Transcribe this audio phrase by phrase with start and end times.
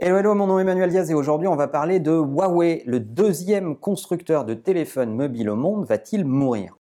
[0.00, 2.82] Hello, hello, mon nom est Emmanuel Diaz et aujourd'hui on va parler de Huawei.
[2.84, 6.76] Le deuxième constructeur de téléphones mobiles au monde va-t-il mourir?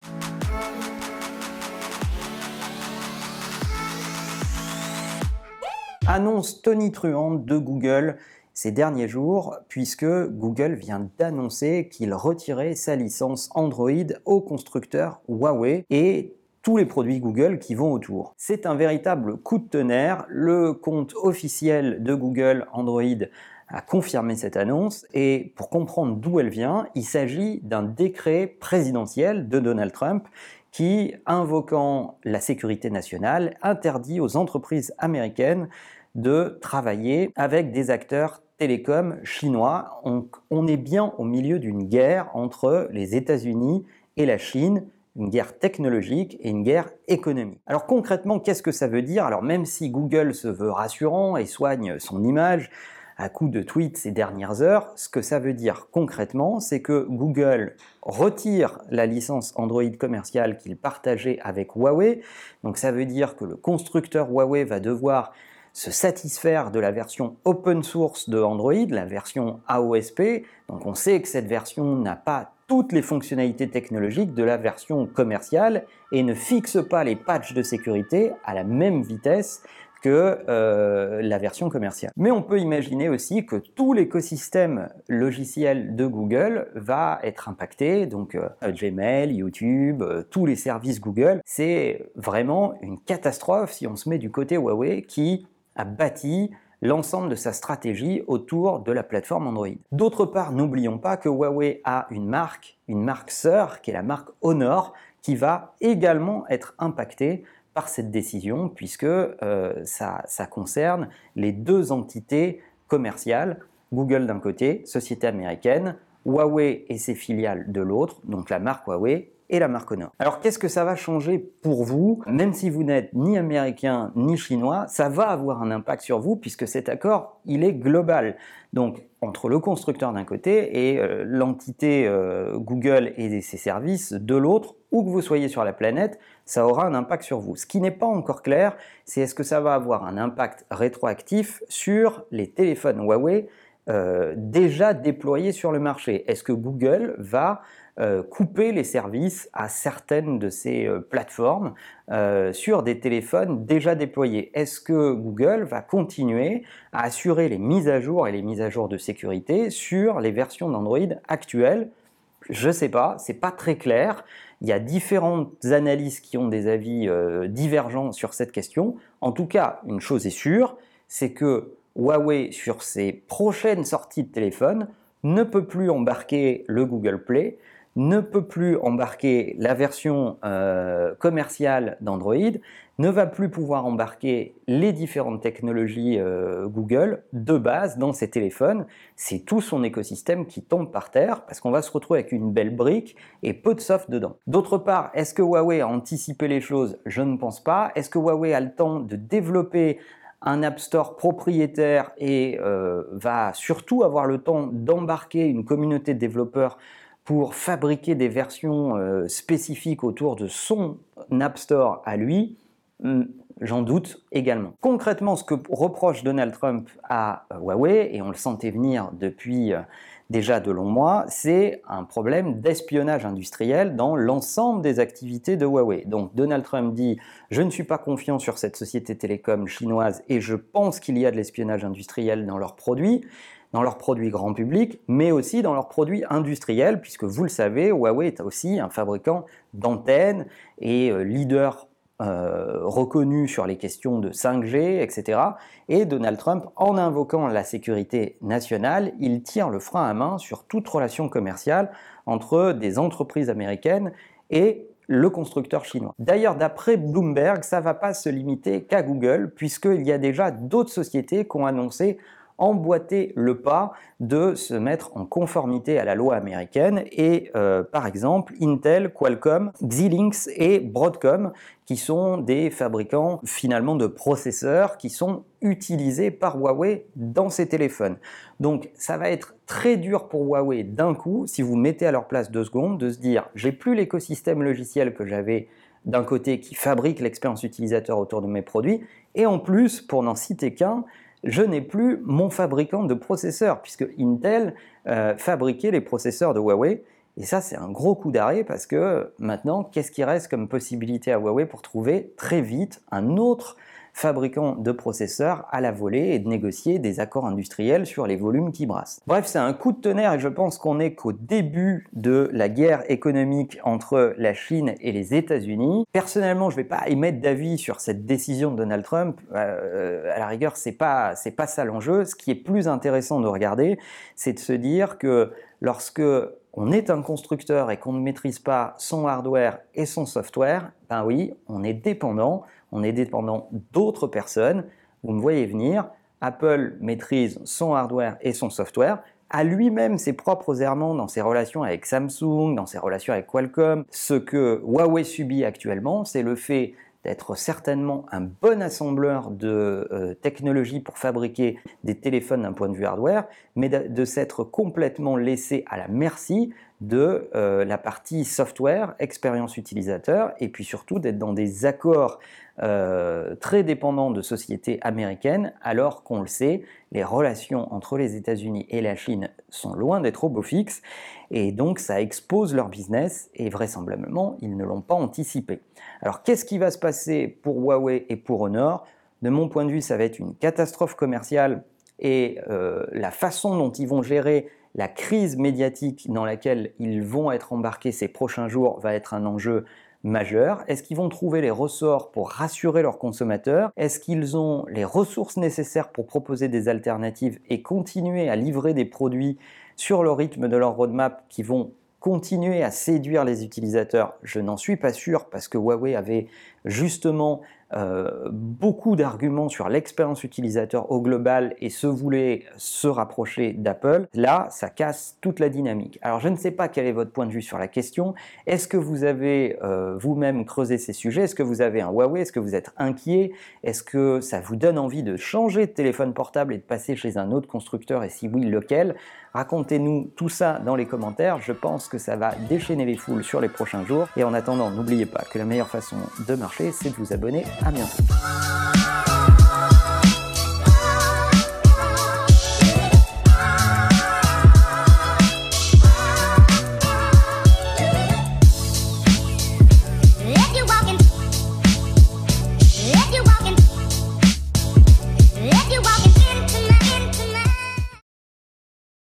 [6.06, 8.16] Annonce tonitruante de Google
[8.52, 13.90] ces derniers jours, puisque Google vient d'annoncer qu'il retirait sa licence Android
[14.24, 18.34] au constructeur Huawei et tous les produits Google qui vont autour.
[18.36, 20.26] C'est un véritable coup de tonnerre.
[20.28, 23.26] Le compte officiel de Google Android
[23.68, 29.48] a confirmé cette annonce et pour comprendre d'où elle vient, il s'agit d'un décret présidentiel
[29.48, 30.26] de Donald Trump
[30.72, 35.68] qui, invoquant la sécurité nationale, interdit aux entreprises américaines
[36.14, 40.00] de travailler avec des acteurs télécoms chinois.
[40.04, 43.84] On, on est bien au milieu d'une guerre entre les États-Unis
[44.16, 44.84] et la Chine
[45.16, 47.60] une guerre technologique et une guerre économique.
[47.66, 49.24] Alors concrètement, qu'est-ce que ça veut dire?
[49.24, 52.70] Alors même si Google se veut rassurant et soigne son image
[53.16, 57.06] à coup de tweets ces dernières heures, ce que ça veut dire concrètement, c'est que
[57.08, 62.22] Google retire la licence Android commerciale qu'il partageait avec Huawei.
[62.64, 65.32] Donc ça veut dire que le constructeur Huawei va devoir
[65.72, 70.44] se satisfaire de la version open source de Android, la version AOSP.
[70.68, 75.04] Donc on sait que cette version n'a pas toutes les fonctionnalités technologiques de la version
[75.04, 79.64] commerciale et ne fixe pas les patchs de sécurité à la même vitesse
[80.04, 82.12] que euh, la version commerciale.
[82.16, 88.36] Mais on peut imaginer aussi que tout l'écosystème logiciel de Google va être impacté, donc
[88.36, 91.40] euh, Gmail, YouTube, euh, tous les services Google.
[91.44, 97.28] C'est vraiment une catastrophe si on se met du côté Huawei qui a bâti l'ensemble
[97.28, 99.68] de sa stratégie autour de la plateforme Android.
[99.92, 104.02] D'autre part, n'oublions pas que Huawei a une marque, une marque sœur, qui est la
[104.02, 111.08] marque Honor, qui va également être impactée par cette décision, puisque euh, ça, ça concerne
[111.36, 113.60] les deux entités commerciales,
[113.92, 119.30] Google d'un côté, société américaine, Huawei et ses filiales de l'autre, donc la marque Huawei
[119.58, 120.12] la marque Honor.
[120.18, 122.22] Alors qu'est-ce que ça va changer pour vous?
[122.26, 126.36] Même si vous n'êtes ni américain ni chinois, ça va avoir un impact sur vous
[126.36, 128.36] puisque cet accord, il est global.
[128.72, 134.36] Donc entre le constructeur d'un côté et euh, l'entité euh, Google et ses services de
[134.36, 137.56] l'autre, où que vous soyez sur la planète, ça aura un impact sur vous.
[137.56, 141.62] Ce qui n'est pas encore clair, c'est est-ce que ça va avoir un impact rétroactif
[141.68, 143.48] sur les téléphones Huawei
[143.88, 146.24] euh, déjà déployés sur le marché?
[146.30, 147.62] Est-ce que Google va
[148.30, 151.74] couper les services à certaines de ces euh, plateformes
[152.52, 158.00] sur des téléphones déjà déployés Est-ce que Google va continuer à assurer les mises à
[158.00, 160.98] jour et les mises à jour de sécurité sur les versions d'Android
[161.28, 161.88] actuelles?
[162.48, 164.24] Je ne sais pas, c'est pas très clair.
[164.60, 167.08] Il y a différentes analyses qui ont des avis
[167.48, 168.96] divergents sur cette question.
[169.20, 174.32] En tout cas, une chose est sûre, c'est que Huawei, sur ses prochaines sorties de
[174.32, 174.88] téléphone,
[175.22, 177.58] ne peut plus embarquer le Google Play,
[177.96, 182.36] ne peut plus embarquer la version euh, commerciale d'Android,
[182.98, 188.86] ne va plus pouvoir embarquer les différentes technologies euh, Google de base dans ses téléphones.
[189.16, 192.52] C'est tout son écosystème qui tombe par terre parce qu'on va se retrouver avec une
[192.52, 194.36] belle brique et peu de soft dedans.
[194.46, 196.98] D'autre part, est-ce que Huawei a anticipé les choses?
[197.06, 197.90] Je ne pense pas.
[197.94, 199.98] Est-ce que Huawei a le temps de développer
[200.42, 206.18] un App Store propriétaire et euh, va surtout avoir le temps d'embarquer une communauté de
[206.18, 206.78] développeurs
[207.24, 210.98] pour fabriquer des versions euh, spécifiques autour de son
[211.40, 212.56] App Store à lui,
[213.02, 213.22] hmm,
[213.60, 214.72] j'en doute également.
[214.80, 219.74] Concrètement, ce que reproche Donald Trump à euh, Huawei, et on le sentait venir depuis
[220.30, 226.04] déjà de longs mois, c'est un problème d'espionnage industriel dans l'ensemble des activités de Huawei.
[226.06, 227.18] Donc Donald Trump dit
[227.50, 231.26] je ne suis pas confiant sur cette société télécom chinoise et je pense qu'il y
[231.26, 233.24] a de l'espionnage industriel dans leurs produits
[233.72, 237.88] dans leurs produits grand public, mais aussi dans leurs produits industriels, puisque vous le savez,
[237.88, 240.46] Huawei est aussi un fabricant d'antennes
[240.78, 241.86] et euh, leader
[242.20, 245.40] euh, reconnu sur les questions de 5G, etc.
[245.88, 250.64] Et Donald Trump, en invoquant la sécurité nationale, il tire le frein à main sur
[250.64, 251.90] toute relation commerciale
[252.26, 254.12] entre des entreprises américaines
[254.50, 256.14] et le constructeur chinois.
[256.18, 260.50] D'ailleurs, d'après Bloomberg, ça ne va pas se limiter qu'à Google, puisqu'il y a déjà
[260.50, 262.18] d'autres sociétés qui ont annoncé
[262.60, 268.06] emboîter le pas de se mettre en conformité à la loi américaine et euh, par
[268.06, 271.52] exemple Intel, Qualcomm, Xilinx et Broadcom
[271.86, 278.16] qui sont des fabricants finalement de processeurs qui sont utilisés par Huawei dans ces téléphones.
[278.60, 282.28] Donc ça va être très dur pour Huawei d'un coup, si vous mettez à leur
[282.28, 285.68] place deux secondes, de se dire j'ai plus l'écosystème logiciel que j'avais
[286.04, 289.00] d'un côté qui fabrique l'expérience utilisateur autour de mes produits,
[289.34, 291.04] et en plus, pour n'en citer qu'un,
[291.44, 294.74] je n'ai plus mon fabricant de processeurs, puisque Intel
[295.06, 297.04] euh, fabriquait les processeurs de Huawei.
[297.36, 301.32] Et ça, c'est un gros coup d'arrêt parce que maintenant, qu'est-ce qui reste comme possibilité
[301.32, 303.76] à Huawei pour trouver très vite un autre
[304.12, 308.72] fabricants de processeurs à la volée et de négocier des accords industriels sur les volumes
[308.72, 309.20] qui brassent.
[309.26, 312.68] Bref, c'est un coup de tonnerre et je pense qu'on n'est qu'au début de la
[312.68, 316.04] guerre économique entre la Chine et les États-Unis.
[316.12, 319.40] Personnellement, je ne vais pas émettre d'avis sur cette décision de Donald Trump.
[319.54, 322.24] Euh, à la rigueur, c'est pas pas ça l'enjeu.
[322.24, 323.98] Ce qui est plus intéressant de regarder,
[324.36, 326.22] c'est de se dire que lorsque
[326.72, 331.24] on est un constructeur et qu'on ne maîtrise pas son hardware et son software, ben
[331.24, 334.84] oui, on est dépendant on est dépendant d'autres personnes.
[335.22, 336.06] Vous me voyez venir,
[336.40, 341.82] Apple maîtrise son hardware et son software, a lui-même ses propres errements dans ses relations
[341.82, 344.04] avec Samsung, dans ses relations avec Qualcomm.
[344.10, 346.94] Ce que Huawei subit actuellement, c'est le fait
[347.24, 352.96] d'être certainement un bon assembleur de euh, technologies pour fabriquer des téléphones d'un point de
[352.96, 353.44] vue hardware,
[353.76, 360.52] mais de s'être complètement laissé à la merci de euh, la partie software, expérience utilisateur,
[360.60, 362.38] et puis surtout d'être dans des accords
[362.82, 366.82] euh, très dépendants de sociétés américaines, alors qu'on le sait,
[367.12, 371.02] les relations entre les États-Unis et la Chine sont loin d'être au beau fixe,
[371.50, 375.80] et donc ça expose leur business, et vraisemblablement, ils ne l'ont pas anticipé.
[376.20, 379.06] Alors qu'est-ce qui va se passer pour Huawei et pour Honor?
[379.42, 381.82] De mon point de vue, ça va être une catastrophe commerciale,
[382.18, 387.52] et euh, la façon dont ils vont gérer la crise médiatique dans laquelle ils vont
[387.52, 389.84] être embarqués ces prochains jours va être un enjeu
[390.22, 390.84] majeur.
[390.86, 393.90] Est-ce qu'ils vont trouver les ressorts pour rassurer leurs consommateurs?
[393.96, 399.04] Est-ce qu'ils ont les ressources nécessaires pour proposer des alternatives et continuer à livrer des
[399.04, 399.58] produits
[399.96, 404.34] sur le rythme de leur roadmap qui vont continuer à séduire les utilisateurs?
[404.42, 406.48] Je n'en suis pas sûr parce que Huawei avait
[406.84, 407.60] justement
[407.92, 414.68] euh, beaucoup d'arguments sur l'expérience utilisateur au global et se voulait se rapprocher d'Apple, là,
[414.70, 416.18] ça casse toute la dynamique.
[416.22, 418.34] Alors, je ne sais pas quel est votre point de vue sur la question.
[418.66, 421.42] Est-ce que vous avez euh, vous-même creusé ces sujets?
[421.42, 422.42] Est-ce que vous avez un Huawei?
[422.42, 423.50] Est-ce que vous êtes inquiet?
[423.82, 427.38] Est-ce que ça vous donne envie de changer de téléphone portable et de passer chez
[427.38, 428.22] un autre constructeur?
[428.22, 429.16] Et si oui, lequel?
[429.52, 431.58] Racontez-nous tout ça dans les commentaires.
[431.60, 434.28] Je pense que ça va déchaîner les foules sur les prochains jours.
[434.36, 436.16] Et en attendant, n'oubliez pas que la meilleure façon
[436.46, 437.64] de marcher, c'est de vous abonner.
[437.84, 438.22] À bientôt.